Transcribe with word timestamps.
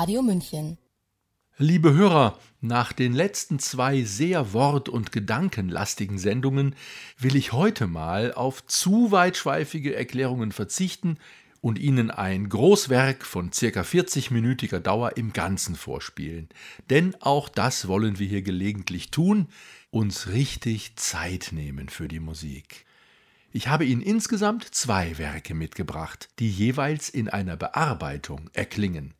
Radio 0.00 0.22
München. 0.22 0.78
Liebe 1.58 1.92
Hörer, 1.92 2.38
nach 2.62 2.94
den 2.94 3.12
letzten 3.12 3.58
zwei 3.58 4.02
sehr 4.02 4.54
wort- 4.54 4.88
und 4.88 5.12
gedankenlastigen 5.12 6.16
Sendungen 6.16 6.74
will 7.18 7.36
ich 7.36 7.52
heute 7.52 7.86
mal 7.86 8.32
auf 8.32 8.66
zu 8.66 9.10
weitschweifige 9.12 9.94
Erklärungen 9.94 10.52
verzichten 10.52 11.18
und 11.60 11.78
Ihnen 11.78 12.10
ein 12.10 12.48
Großwerk 12.48 13.26
von 13.26 13.52
circa 13.52 13.82
40-minütiger 13.82 14.78
Dauer 14.78 15.18
im 15.18 15.34
Ganzen 15.34 15.76
vorspielen. 15.76 16.48
Denn 16.88 17.14
auch 17.20 17.50
das 17.50 17.86
wollen 17.86 18.18
wir 18.18 18.26
hier 18.26 18.40
gelegentlich 18.40 19.10
tun, 19.10 19.48
uns 19.90 20.28
richtig 20.28 20.96
Zeit 20.96 21.50
nehmen 21.52 21.90
für 21.90 22.08
die 22.08 22.20
Musik. 22.20 22.86
Ich 23.52 23.68
habe 23.68 23.84
Ihnen 23.84 24.00
insgesamt 24.00 24.64
zwei 24.74 25.18
Werke 25.18 25.52
mitgebracht, 25.52 26.30
die 26.38 26.48
jeweils 26.48 27.10
in 27.10 27.28
einer 27.28 27.58
Bearbeitung 27.58 28.48
erklingen. 28.54 29.12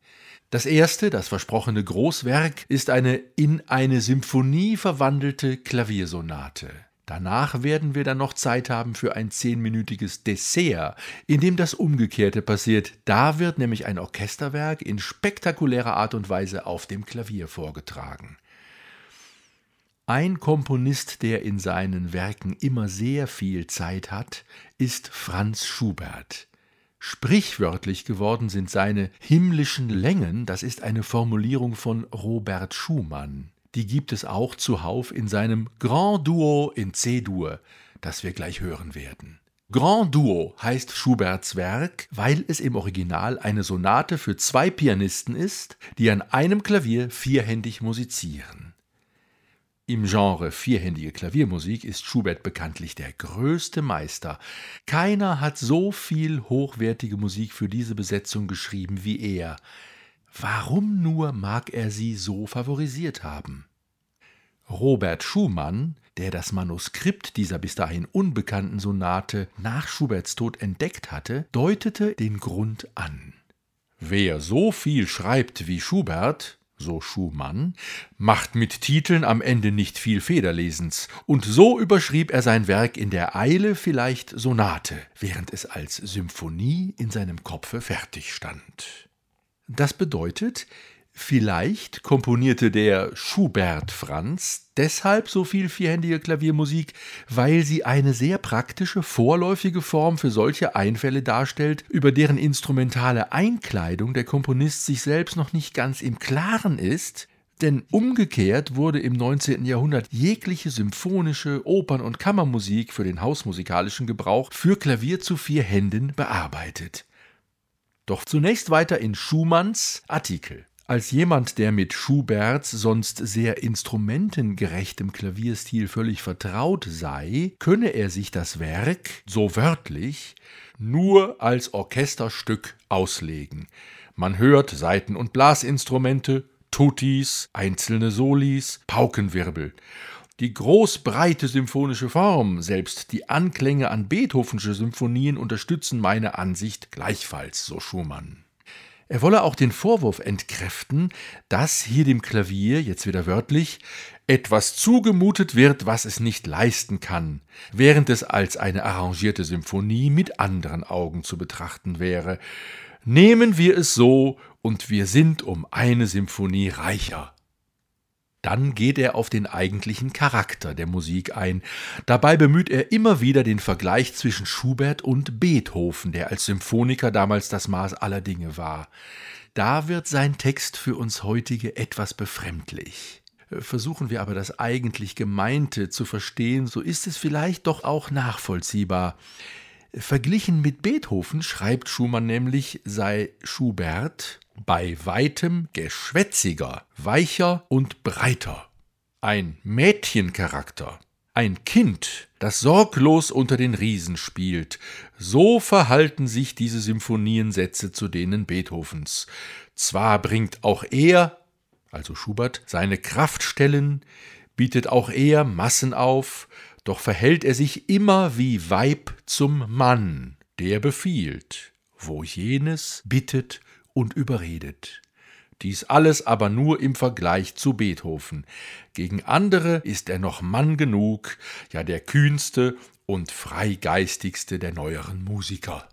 Das 0.51 0.65
erste, 0.65 1.09
das 1.09 1.29
versprochene 1.29 1.81
Großwerk, 1.81 2.65
ist 2.67 2.89
eine 2.89 3.21
in 3.37 3.63
eine 3.69 4.01
Symphonie 4.01 4.75
verwandelte 4.75 5.55
Klaviersonate. 5.55 6.69
Danach 7.05 7.63
werden 7.63 7.95
wir 7.95 8.03
dann 8.03 8.17
noch 8.17 8.33
Zeit 8.33 8.69
haben 8.69 8.93
für 8.93 9.15
ein 9.15 9.31
zehnminütiges 9.31 10.23
Dessert, 10.23 10.97
in 11.25 11.39
dem 11.39 11.55
das 11.55 11.73
Umgekehrte 11.73 12.41
passiert. 12.41 12.91
Da 13.05 13.39
wird 13.39 13.59
nämlich 13.59 13.85
ein 13.85 13.97
Orchesterwerk 13.97 14.81
in 14.81 14.99
spektakulärer 14.99 15.95
Art 15.95 16.15
und 16.15 16.27
Weise 16.27 16.65
auf 16.65 16.85
dem 16.85 17.05
Klavier 17.05 17.47
vorgetragen. 17.47 18.37
Ein 20.05 20.41
Komponist, 20.41 21.21
der 21.21 21.43
in 21.43 21.59
seinen 21.59 22.11
Werken 22.11 22.57
immer 22.59 22.89
sehr 22.89 23.27
viel 23.27 23.67
Zeit 23.67 24.11
hat, 24.11 24.43
ist 24.77 25.07
Franz 25.07 25.65
Schubert. 25.65 26.49
Sprichwörtlich 27.03 28.05
geworden 28.05 28.49
sind 28.49 28.69
seine 28.69 29.09
himmlischen 29.19 29.89
Längen, 29.89 30.45
das 30.45 30.61
ist 30.61 30.83
eine 30.83 31.01
Formulierung 31.01 31.73
von 31.73 32.03
Robert 32.13 32.75
Schumann. 32.75 33.49
Die 33.73 33.87
gibt 33.87 34.11
es 34.11 34.23
auch 34.23 34.53
zuhauf 34.53 35.11
in 35.11 35.27
seinem 35.27 35.67
Grand 35.79 36.27
Duo 36.27 36.71
in 36.75 36.93
C-Dur, 36.93 37.59
das 38.01 38.23
wir 38.23 38.33
gleich 38.33 38.61
hören 38.61 38.93
werden. 38.93 39.39
Grand 39.71 40.13
Duo 40.13 40.53
heißt 40.61 40.91
Schuberts 40.91 41.55
Werk, 41.55 42.07
weil 42.11 42.45
es 42.47 42.59
im 42.59 42.75
Original 42.75 43.39
eine 43.39 43.63
Sonate 43.63 44.19
für 44.19 44.35
zwei 44.35 44.69
Pianisten 44.69 45.35
ist, 45.35 45.77
die 45.97 46.11
an 46.11 46.21
einem 46.21 46.61
Klavier 46.61 47.09
vierhändig 47.09 47.81
musizieren. 47.81 48.70
Im 49.91 50.05
Genre 50.05 50.51
vierhändige 50.51 51.11
Klaviermusik 51.11 51.83
ist 51.83 52.05
Schubert 52.05 52.43
bekanntlich 52.43 52.95
der 52.95 53.11
größte 53.11 53.81
Meister. 53.81 54.39
Keiner 54.85 55.41
hat 55.41 55.57
so 55.57 55.91
viel 55.91 56.43
hochwertige 56.43 57.17
Musik 57.17 57.51
für 57.51 57.67
diese 57.67 57.93
Besetzung 57.93 58.47
geschrieben 58.47 59.03
wie 59.03 59.19
er. 59.19 59.57
Warum 60.33 61.01
nur 61.01 61.33
mag 61.33 61.73
er 61.73 61.91
sie 61.91 62.15
so 62.15 62.47
favorisiert 62.47 63.25
haben? 63.25 63.65
Robert 64.69 65.23
Schumann, 65.23 65.97
der 66.15 66.31
das 66.31 66.53
Manuskript 66.53 67.35
dieser 67.35 67.59
bis 67.59 67.75
dahin 67.75 68.05
unbekannten 68.05 68.79
Sonate 68.79 69.49
nach 69.57 69.89
Schuberts 69.89 70.35
Tod 70.35 70.61
entdeckt 70.61 71.11
hatte, 71.11 71.47
deutete 71.51 72.13
den 72.13 72.37
Grund 72.37 72.87
an. 72.95 73.33
Wer 73.99 74.39
so 74.39 74.71
viel 74.71 75.05
schreibt 75.05 75.67
wie 75.67 75.81
Schubert, 75.81 76.60
so 76.81 76.99
Schumann, 76.99 77.75
macht 78.17 78.55
mit 78.55 78.81
Titeln 78.81 79.23
am 79.23 79.41
Ende 79.41 79.71
nicht 79.71 79.97
viel 79.97 80.19
Federlesens, 80.19 81.07
und 81.25 81.45
so 81.45 81.79
überschrieb 81.79 82.31
er 82.31 82.41
sein 82.41 82.67
Werk 82.67 82.97
in 82.97 83.09
der 83.09 83.35
Eile 83.35 83.75
vielleicht 83.75 84.29
Sonate, 84.31 84.97
während 85.17 85.53
es 85.53 85.65
als 85.65 85.95
Symphonie 85.95 86.93
in 86.97 87.11
seinem 87.11 87.43
Kopfe 87.43 87.79
fertig 87.79 88.33
stand. 88.33 89.07
Das 89.67 89.93
bedeutet, 89.93 90.67
Vielleicht 91.13 92.03
komponierte 92.03 92.71
der 92.71 93.15
Schubert 93.15 93.91
Franz 93.91 94.71
deshalb 94.77 95.29
so 95.29 95.43
viel 95.43 95.67
vierhändige 95.67 96.19
Klaviermusik, 96.19 96.93
weil 97.29 97.63
sie 97.63 97.83
eine 97.85 98.13
sehr 98.13 98.37
praktische, 98.37 99.03
vorläufige 99.03 99.81
Form 99.81 100.17
für 100.17 100.31
solche 100.31 100.75
Einfälle 100.75 101.21
darstellt, 101.21 101.83
über 101.89 102.11
deren 102.11 102.37
instrumentale 102.37 103.33
Einkleidung 103.33 104.13
der 104.13 104.23
Komponist 104.23 104.85
sich 104.85 105.01
selbst 105.01 105.35
noch 105.35 105.51
nicht 105.51 105.73
ganz 105.73 106.01
im 106.01 106.17
Klaren 106.17 106.79
ist, 106.79 107.27
denn 107.61 107.83
umgekehrt 107.91 108.75
wurde 108.75 108.99
im 108.99 109.13
19. 109.13 109.65
Jahrhundert 109.65 110.07
jegliche 110.11 110.71
symphonische 110.71 111.61
Opern- 111.65 112.01
und 112.01 112.19
Kammermusik 112.19 112.93
für 112.93 113.03
den 113.03 113.21
hausmusikalischen 113.21 114.07
Gebrauch 114.07 114.51
für 114.51 114.77
Klavier 114.77 115.19
zu 115.19 115.37
vier 115.37 115.63
Händen 115.63 116.13
bearbeitet. 116.15 117.05
Doch 118.05 118.25
zunächst 118.25 118.69
weiter 118.71 118.99
in 118.99 119.13
Schumanns 119.13 120.01
Artikel. 120.07 120.65
Als 120.91 121.11
jemand, 121.11 121.57
der 121.57 121.71
mit 121.71 121.93
Schuberts 121.93 122.69
sonst 122.69 123.15
sehr 123.25 123.63
instrumentengerechtem 123.63 125.13
Klavierstil 125.13 125.87
völlig 125.87 126.21
vertraut 126.21 126.85
sei, 126.85 127.53
könne 127.59 127.91
er 127.91 128.09
sich 128.09 128.29
das 128.29 128.59
Werk, 128.59 129.09
so 129.25 129.55
wörtlich, 129.55 130.35
nur 130.77 131.41
als 131.41 131.73
Orchesterstück 131.73 132.75
auslegen. 132.89 133.69
Man 134.17 134.37
hört 134.37 134.71
Saiten- 134.71 135.15
und 135.15 135.31
Blasinstrumente, 135.31 136.49
Tutis, 136.71 137.47
einzelne 137.53 138.11
Solis, 138.11 138.81
Paukenwirbel. 138.87 139.73
Die 140.41 140.53
großbreite 140.53 141.47
symphonische 141.47 142.09
Form, 142.09 142.61
selbst 142.61 143.13
die 143.13 143.29
Anklänge 143.29 143.91
an 143.91 144.09
Beethovensche 144.09 144.73
Symphonien 144.73 145.37
unterstützen 145.37 146.01
meine 146.01 146.37
Ansicht 146.37 146.91
gleichfalls, 146.91 147.65
so 147.65 147.79
Schumann. 147.79 148.43
Er 149.11 149.21
wolle 149.21 149.43
auch 149.43 149.55
den 149.55 149.73
Vorwurf 149.73 150.19
entkräften, 150.19 151.09
dass 151.49 151.81
hier 151.81 152.05
dem 152.05 152.21
Klavier, 152.21 152.81
jetzt 152.81 153.05
wieder 153.05 153.25
wörtlich, 153.25 153.79
etwas 154.25 154.77
zugemutet 154.77 155.53
wird, 155.53 155.85
was 155.85 156.05
es 156.05 156.21
nicht 156.21 156.47
leisten 156.47 157.01
kann, 157.01 157.41
während 157.73 158.09
es 158.09 158.23
als 158.23 158.55
eine 158.55 158.85
arrangierte 158.85 159.43
Symphonie 159.43 160.09
mit 160.09 160.39
anderen 160.39 160.85
Augen 160.85 161.25
zu 161.25 161.37
betrachten 161.37 161.99
wäre. 161.99 162.39
Nehmen 163.03 163.57
wir 163.57 163.77
es 163.77 163.93
so, 163.93 164.39
und 164.61 164.89
wir 164.89 165.05
sind 165.05 165.43
um 165.43 165.67
eine 165.71 166.07
Symphonie 166.07 166.69
reicher. 166.69 167.35
Dann 168.41 168.73
geht 168.73 168.97
er 168.97 169.15
auf 169.15 169.29
den 169.29 169.45
eigentlichen 169.45 170.13
Charakter 170.13 170.73
der 170.73 170.87
Musik 170.87 171.37
ein. 171.37 171.61
Dabei 172.05 172.37
bemüht 172.37 172.69
er 172.69 172.91
immer 172.91 173.21
wieder 173.21 173.43
den 173.43 173.59
Vergleich 173.59 174.15
zwischen 174.15 174.45
Schubert 174.45 175.03
und 175.03 175.39
Beethoven, 175.39 176.11
der 176.11 176.31
als 176.31 176.45
Symphoniker 176.45 177.11
damals 177.11 177.49
das 177.49 177.67
Maß 177.67 177.93
aller 177.93 178.21
Dinge 178.21 178.57
war. 178.57 178.87
Da 179.53 179.87
wird 179.87 180.07
sein 180.07 180.37
Text 180.37 180.77
für 180.77 180.95
uns 180.95 181.23
heutige 181.23 181.75
etwas 181.75 182.13
befremdlich. 182.13 183.21
Versuchen 183.59 184.09
wir 184.09 184.21
aber 184.21 184.33
das 184.33 184.59
eigentlich 184.59 185.15
Gemeinte 185.15 185.89
zu 185.89 186.05
verstehen, 186.05 186.67
so 186.67 186.79
ist 186.79 187.05
es 187.05 187.17
vielleicht 187.17 187.67
doch 187.67 187.83
auch 187.83 188.09
nachvollziehbar. 188.09 189.17
Verglichen 189.93 190.61
mit 190.61 190.81
Beethoven 190.81 191.43
schreibt 191.43 191.89
Schumann 191.89 192.25
nämlich, 192.25 192.79
sei 192.85 193.31
Schubert 193.43 194.39
bei 194.65 194.97
weitem 195.03 195.67
geschwätziger, 195.73 196.85
weicher 196.97 197.65
und 197.69 198.03
breiter. 198.03 198.67
Ein 199.21 199.57
Mädchencharakter, 199.63 200.99
ein 201.33 201.63
Kind, 201.63 202.27
das 202.39 202.59
sorglos 202.59 203.31
unter 203.31 203.55
den 203.55 203.73
Riesen 203.73 204.17
spielt, 204.17 204.79
so 205.17 205.59
verhalten 205.59 206.27
sich 206.27 206.55
diese 206.55 206.81
Symphoniensätze 206.81 207.91
zu 207.91 208.07
denen 208.07 208.45
Beethovens. 208.45 209.27
Zwar 209.75 210.21
bringt 210.21 210.63
auch 210.63 210.83
er, 210.89 211.37
also 211.91 212.15
Schubert, 212.15 212.61
seine 212.65 212.97
Kraftstellen, 212.97 214.03
bietet 214.55 214.87
auch 214.87 215.09
er 215.09 215.43
Massen 215.43 215.93
auf, 215.93 216.47
doch 216.83 216.99
verhält 216.99 217.43
er 217.43 217.53
sich 217.53 217.89
immer 217.89 218.37
wie 218.37 218.69
Weib 218.69 219.13
zum 219.25 219.65
Mann, 219.69 220.37
der 220.59 220.79
befiehlt, 220.79 221.73
wo 221.97 222.23
jenes 222.23 223.03
bittet 223.05 223.61
und 223.93 224.13
überredet. 224.13 225.01
Dies 225.61 225.83
alles 225.83 226.25
aber 226.25 226.49
nur 226.49 226.81
im 226.81 226.95
Vergleich 226.95 227.55
zu 227.55 227.73
Beethoven. 227.73 228.45
Gegen 228.93 229.23
andere 229.23 229.77
ist 229.77 230.09
er 230.09 230.17
noch 230.17 230.41
Mann 230.41 230.75
genug, 230.75 231.37
ja 231.71 231.83
der 231.83 231.99
kühnste 231.99 232.75
und 233.05 233.31
freigeistigste 233.31 234.57
der 234.57 234.73
neueren 234.73 235.23
Musiker. 235.23 235.87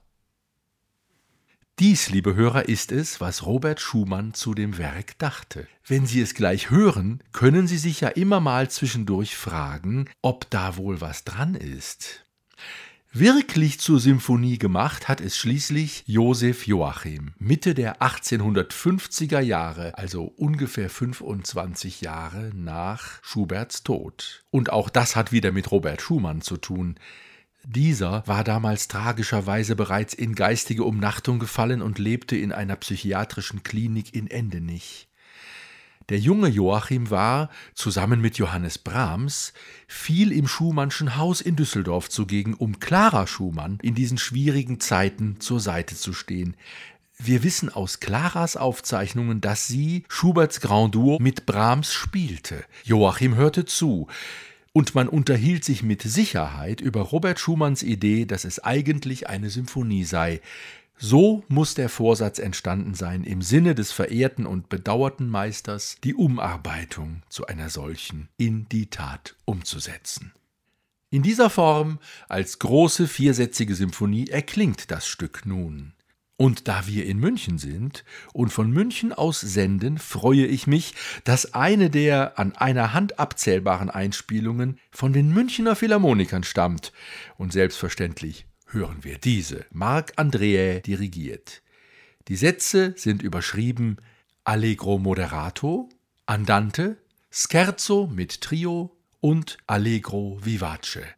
Dies, 1.78 2.10
liebe 2.10 2.34
Hörer, 2.34 2.68
ist 2.68 2.90
es, 2.90 3.20
was 3.20 3.46
Robert 3.46 3.78
Schumann 3.78 4.34
zu 4.34 4.52
dem 4.52 4.78
Werk 4.78 5.16
dachte. 5.18 5.68
Wenn 5.86 6.06
Sie 6.06 6.20
es 6.20 6.34
gleich 6.34 6.70
hören, 6.70 7.22
können 7.32 7.68
Sie 7.68 7.78
sich 7.78 8.00
ja 8.00 8.08
immer 8.08 8.40
mal 8.40 8.68
zwischendurch 8.68 9.36
fragen, 9.36 10.10
ob 10.20 10.50
da 10.50 10.76
wohl 10.76 11.00
was 11.00 11.22
dran 11.22 11.54
ist. 11.54 12.24
Wirklich 13.20 13.80
zur 13.80 13.98
Symphonie 13.98 14.58
gemacht 14.58 15.08
hat 15.08 15.20
es 15.20 15.36
schließlich 15.36 16.04
Josef 16.06 16.68
Joachim, 16.68 17.32
Mitte 17.40 17.74
der 17.74 18.00
1850er 18.00 19.40
Jahre, 19.40 19.98
also 19.98 20.32
ungefähr 20.36 20.88
25 20.88 22.00
Jahre 22.00 22.52
nach 22.54 23.18
Schuberts 23.24 23.82
Tod. 23.82 24.44
Und 24.52 24.70
auch 24.70 24.88
das 24.88 25.16
hat 25.16 25.32
wieder 25.32 25.50
mit 25.50 25.72
Robert 25.72 26.00
Schumann 26.00 26.42
zu 26.42 26.58
tun. 26.58 26.94
Dieser 27.64 28.22
war 28.28 28.44
damals 28.44 28.86
tragischerweise 28.86 29.74
bereits 29.74 30.14
in 30.14 30.36
geistige 30.36 30.84
Umnachtung 30.84 31.40
gefallen 31.40 31.82
und 31.82 31.98
lebte 31.98 32.36
in 32.36 32.52
einer 32.52 32.76
psychiatrischen 32.76 33.64
Klinik 33.64 34.14
in 34.14 34.28
Endenich. 34.28 35.07
Der 36.08 36.18
junge 36.18 36.48
Joachim 36.48 37.10
war, 37.10 37.50
zusammen 37.74 38.22
mit 38.22 38.38
Johannes 38.38 38.78
Brahms, 38.78 39.52
viel 39.86 40.32
im 40.32 40.48
Schumannschen 40.48 41.16
Haus 41.18 41.42
in 41.42 41.54
Düsseldorf 41.54 42.08
zugegen, 42.08 42.54
um 42.54 42.80
Clara 42.80 43.26
Schumann 43.26 43.78
in 43.82 43.94
diesen 43.94 44.16
schwierigen 44.16 44.80
Zeiten 44.80 45.36
zur 45.38 45.60
Seite 45.60 45.96
zu 45.96 46.14
stehen. 46.14 46.56
Wir 47.18 47.42
wissen 47.42 47.68
aus 47.68 48.00
Claras 48.00 48.56
Aufzeichnungen, 48.56 49.42
dass 49.42 49.66
sie 49.66 50.04
Schuberts 50.08 50.60
Grand 50.60 50.94
Duo 50.94 51.18
mit 51.20 51.44
Brahms 51.44 51.92
spielte. 51.92 52.64
Joachim 52.84 53.34
hörte 53.34 53.66
zu 53.66 54.06
und 54.72 54.94
man 54.94 55.08
unterhielt 55.08 55.64
sich 55.64 55.82
mit 55.82 56.02
Sicherheit 56.02 56.80
über 56.80 57.00
Robert 57.00 57.40
Schumanns 57.40 57.82
Idee, 57.82 58.24
dass 58.24 58.44
es 58.44 58.62
eigentlich 58.62 59.28
eine 59.28 59.50
Symphonie 59.50 60.04
sei. 60.04 60.40
So 61.00 61.44
muss 61.46 61.74
der 61.74 61.88
Vorsatz 61.88 62.40
entstanden 62.40 62.94
sein, 62.94 63.22
im 63.22 63.40
Sinne 63.40 63.76
des 63.76 63.92
verehrten 63.92 64.46
und 64.46 64.68
bedauerten 64.68 65.28
Meisters 65.28 65.96
die 66.02 66.14
Umarbeitung 66.14 67.22
zu 67.28 67.46
einer 67.46 67.70
solchen 67.70 68.28
in 68.36 68.68
die 68.68 68.90
Tat 68.90 69.36
umzusetzen. 69.44 70.32
In 71.10 71.22
dieser 71.22 71.50
Form, 71.50 72.00
als 72.28 72.58
große 72.58 73.06
viersätzige 73.06 73.76
Symphonie, 73.76 74.26
erklingt 74.26 74.90
das 74.90 75.06
Stück 75.06 75.46
nun. 75.46 75.94
Und 76.36 76.66
da 76.66 76.86
wir 76.86 77.06
in 77.06 77.18
München 77.18 77.58
sind 77.58 78.04
und 78.32 78.50
von 78.50 78.70
München 78.70 79.12
aus 79.12 79.40
senden, 79.40 79.98
freue 79.98 80.46
ich 80.46 80.66
mich, 80.66 80.94
dass 81.22 81.54
eine 81.54 81.90
der 81.90 82.38
an 82.40 82.56
einer 82.56 82.92
Hand 82.92 83.20
abzählbaren 83.20 83.88
Einspielungen 83.88 84.78
von 84.90 85.12
den 85.12 85.32
Münchner 85.32 85.76
Philharmonikern 85.76 86.44
stammt. 86.44 86.92
Und 87.36 87.52
selbstverständlich 87.52 88.47
hören 88.68 89.04
wir 89.04 89.18
diese. 89.18 89.66
Marc 89.70 90.12
Andreae 90.16 90.80
dirigiert. 90.80 91.62
Die 92.28 92.36
Sätze 92.36 92.94
sind 92.96 93.22
überschrieben 93.22 93.96
Allegro 94.44 94.98
moderato, 94.98 95.88
Andante, 96.26 96.96
Scherzo 97.30 98.06
mit 98.06 98.40
Trio 98.40 98.96
und 99.20 99.58
Allegro 99.66 100.38
vivace. 100.42 101.17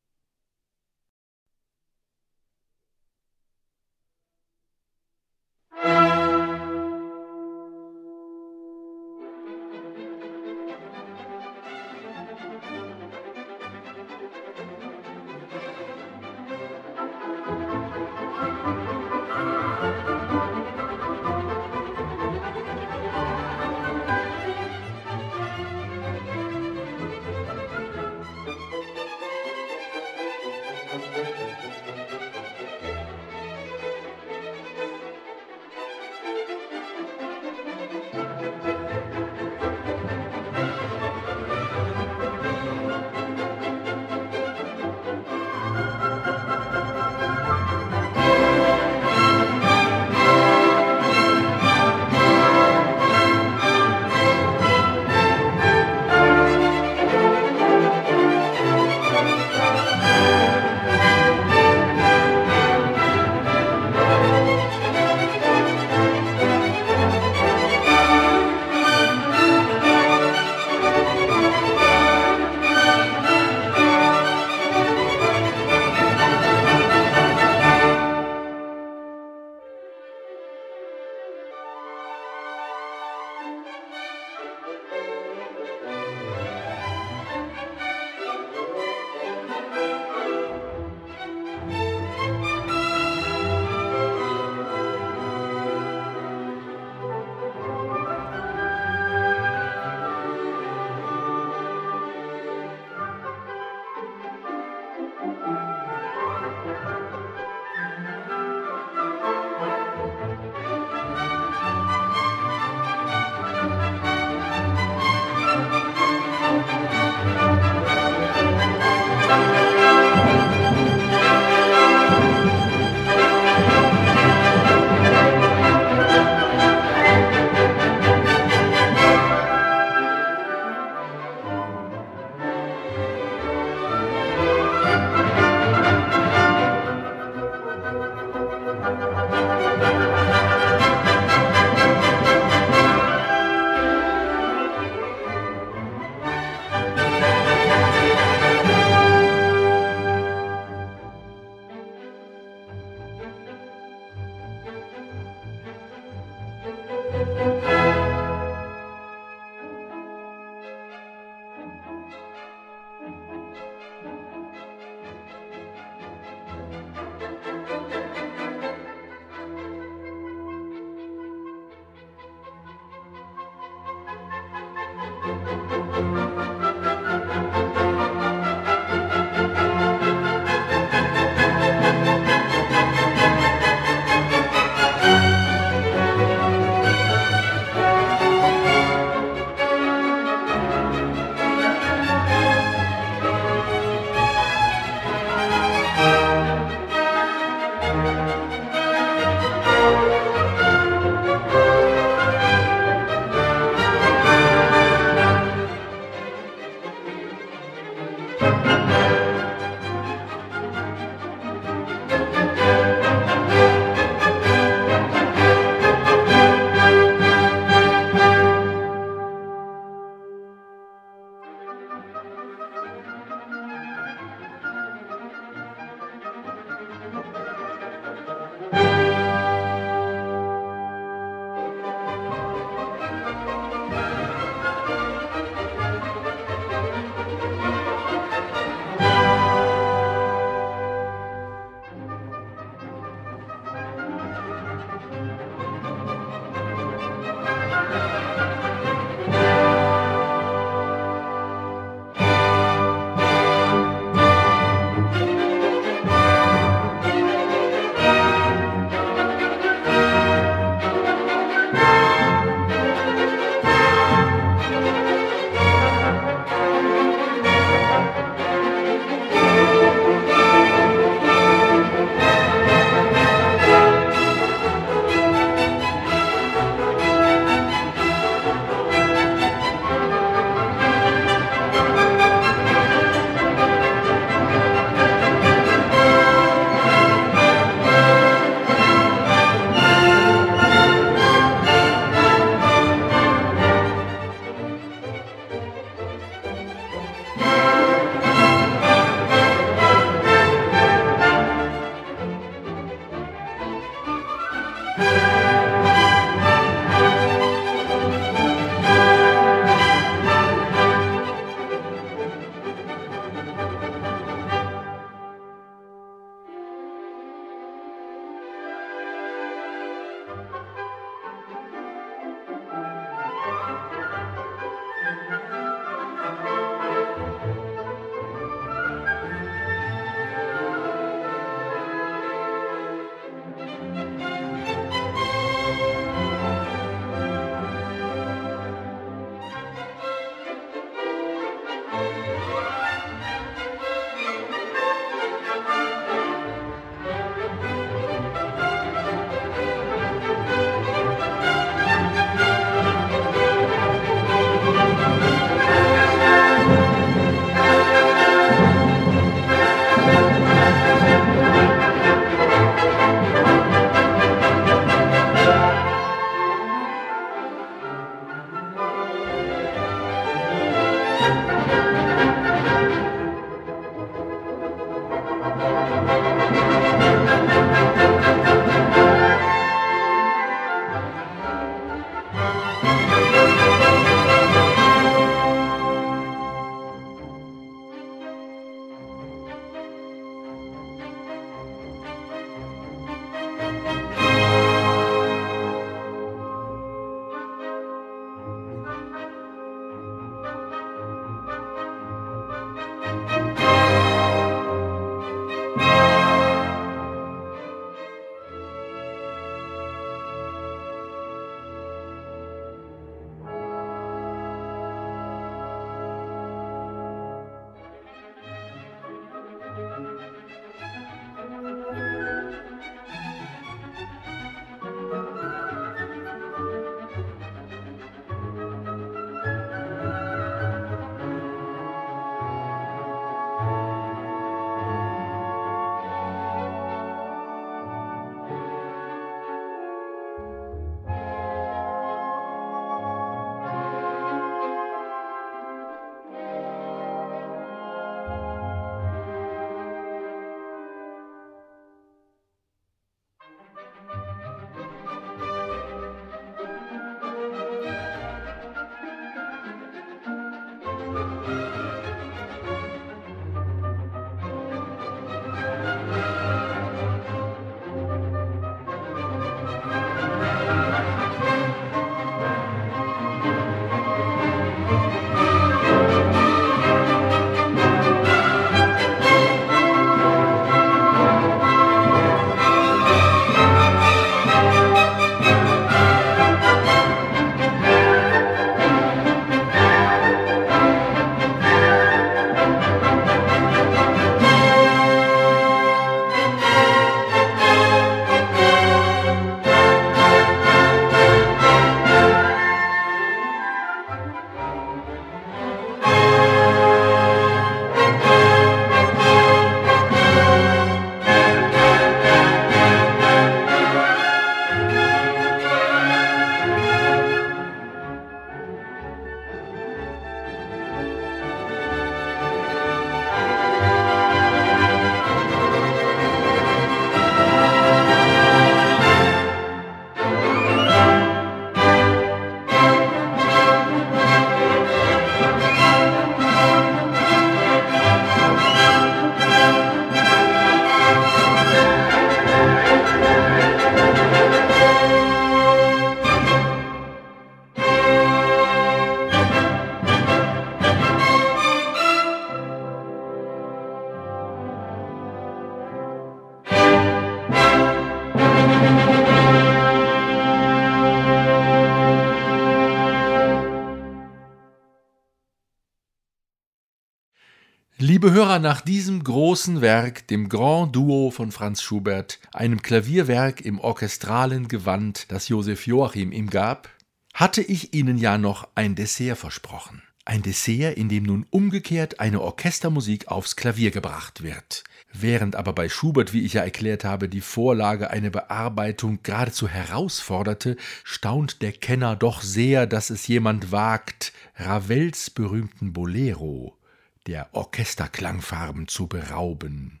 Hörer, 568.54 568.62
nach 568.62 568.82
diesem 568.82 569.24
großen 569.24 569.80
Werk, 569.80 570.28
dem 570.28 570.48
Grand 570.48 570.94
Duo 570.94 571.32
von 571.32 571.50
Franz 571.50 571.82
Schubert, 571.82 572.38
einem 572.52 572.82
Klavierwerk 572.82 573.60
im 573.62 573.80
orchestralen 573.80 574.68
Gewand, 574.68 575.26
das 575.32 575.48
Josef 575.48 575.88
Joachim 575.88 576.30
ihm 576.30 576.48
gab, 576.48 576.88
hatte 577.32 577.62
ich 577.62 577.94
Ihnen 577.94 578.16
ja 578.16 578.38
noch 578.38 578.68
ein 578.76 578.94
Dessert 578.94 579.38
versprochen. 579.38 580.04
Ein 580.24 580.42
Dessert, 580.42 580.96
in 580.96 581.08
dem 581.08 581.24
nun 581.24 581.46
umgekehrt 581.50 582.20
eine 582.20 582.40
Orchestermusik 582.40 583.26
aufs 583.26 583.56
Klavier 583.56 583.90
gebracht 583.90 584.44
wird. 584.44 584.84
Während 585.12 585.56
aber 585.56 585.72
bei 585.72 585.88
Schubert, 585.88 586.32
wie 586.32 586.44
ich 586.44 586.52
ja 586.52 586.62
erklärt 586.62 587.02
habe, 587.02 587.28
die 587.28 587.40
Vorlage 587.40 588.10
eine 588.10 588.30
Bearbeitung 588.30 589.18
geradezu 589.24 589.66
herausforderte, 589.66 590.76
staunt 591.02 591.60
der 591.60 591.72
Kenner 591.72 592.14
doch 592.14 592.40
sehr, 592.40 592.86
dass 592.86 593.10
es 593.10 593.26
jemand 593.26 593.72
wagt, 593.72 594.32
Ravels 594.54 595.30
berühmten 595.30 595.92
Bolero 595.92 596.78
der 597.26 597.48
Orchesterklangfarben 597.52 598.88
zu 598.88 599.06
berauben. 599.06 600.00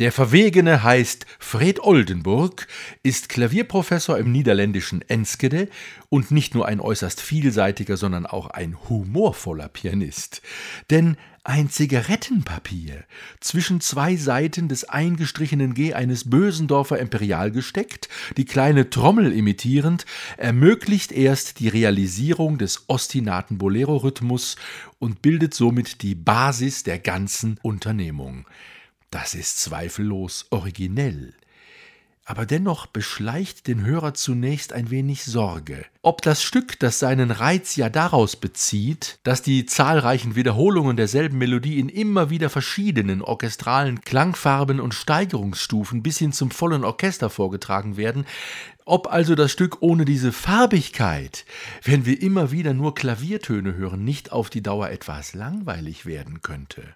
Der 0.00 0.12
Verwegene 0.12 0.82
heißt 0.82 1.26
Fred 1.38 1.80
Oldenburg, 1.80 2.66
ist 3.02 3.28
Klavierprofessor 3.28 4.16
im 4.16 4.32
niederländischen 4.32 5.02
Enskede 5.02 5.68
und 6.08 6.30
nicht 6.30 6.54
nur 6.54 6.66
ein 6.66 6.80
äußerst 6.80 7.20
vielseitiger, 7.20 7.98
sondern 7.98 8.24
auch 8.24 8.46
ein 8.46 8.78
humorvoller 8.88 9.68
Pianist. 9.68 10.40
Denn 10.88 11.18
ein 11.42 11.70
Zigarettenpapier 11.70 13.04
zwischen 13.40 13.80
zwei 13.80 14.16
Seiten 14.16 14.68
des 14.68 14.88
eingestrichenen 14.88 15.72
G 15.72 15.94
eines 15.94 16.28
Bösendorfer 16.28 16.98
Imperial 16.98 17.50
gesteckt, 17.50 18.08
die 18.36 18.44
kleine 18.44 18.90
Trommel 18.90 19.32
imitierend, 19.32 20.04
ermöglicht 20.36 21.12
erst 21.12 21.58
die 21.58 21.68
Realisierung 21.68 22.58
des 22.58 22.84
ostinaten 22.88 23.56
Bolero-Rhythmus 23.56 24.56
und 25.00 25.22
bildet 25.22 25.54
somit 25.54 26.02
die 26.02 26.14
Basis 26.14 26.84
der 26.84 27.00
ganzen 27.00 27.58
Unternehmung. 27.62 28.46
Das 29.10 29.34
ist 29.34 29.60
zweifellos 29.60 30.46
originell. 30.50 31.34
Aber 32.30 32.46
dennoch 32.46 32.86
beschleicht 32.86 33.66
den 33.66 33.84
Hörer 33.84 34.14
zunächst 34.14 34.72
ein 34.72 34.90
wenig 34.90 35.24
Sorge. 35.24 35.84
Ob 36.00 36.22
das 36.22 36.44
Stück, 36.44 36.78
das 36.78 37.00
seinen 37.00 37.32
Reiz 37.32 37.74
ja 37.74 37.88
daraus 37.88 38.36
bezieht, 38.36 39.18
dass 39.24 39.42
die 39.42 39.66
zahlreichen 39.66 40.36
Wiederholungen 40.36 40.96
derselben 40.96 41.38
Melodie 41.38 41.80
in 41.80 41.88
immer 41.88 42.30
wieder 42.30 42.48
verschiedenen 42.48 43.20
orchestralen 43.20 44.02
Klangfarben 44.02 44.78
und 44.78 44.94
Steigerungsstufen 44.94 46.04
bis 46.04 46.18
hin 46.18 46.32
zum 46.32 46.52
vollen 46.52 46.84
Orchester 46.84 47.30
vorgetragen 47.30 47.96
werden, 47.96 48.24
ob 48.84 49.12
also 49.12 49.34
das 49.34 49.50
Stück 49.50 49.78
ohne 49.80 50.04
diese 50.04 50.30
Farbigkeit, 50.30 51.44
wenn 51.82 52.06
wir 52.06 52.22
immer 52.22 52.52
wieder 52.52 52.74
nur 52.74 52.94
Klaviertöne 52.94 53.74
hören, 53.74 54.04
nicht 54.04 54.30
auf 54.30 54.50
die 54.50 54.62
Dauer 54.62 54.90
etwas 54.90 55.34
langweilig 55.34 56.06
werden 56.06 56.42
könnte. 56.42 56.94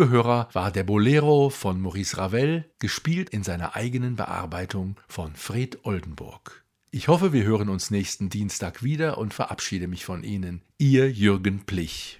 Liebe 0.00 0.12
Hörer, 0.12 0.48
war 0.54 0.72
der 0.72 0.82
Bolero 0.82 1.50
von 1.50 1.78
Maurice 1.78 2.16
Ravel, 2.16 2.64
gespielt 2.78 3.28
in 3.28 3.42
seiner 3.42 3.76
eigenen 3.76 4.16
Bearbeitung 4.16 4.96
von 5.08 5.34
Fred 5.34 5.80
Oldenburg. 5.82 6.64
Ich 6.90 7.08
hoffe, 7.08 7.34
wir 7.34 7.44
hören 7.44 7.68
uns 7.68 7.90
nächsten 7.90 8.30
Dienstag 8.30 8.82
wieder 8.82 9.18
und 9.18 9.34
verabschiede 9.34 9.88
mich 9.88 10.06
von 10.06 10.24
Ihnen. 10.24 10.62
Ihr 10.78 11.10
Jürgen 11.10 11.66
Plich. 11.66 12.19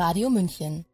Radio 0.00 0.30
München 0.30 0.86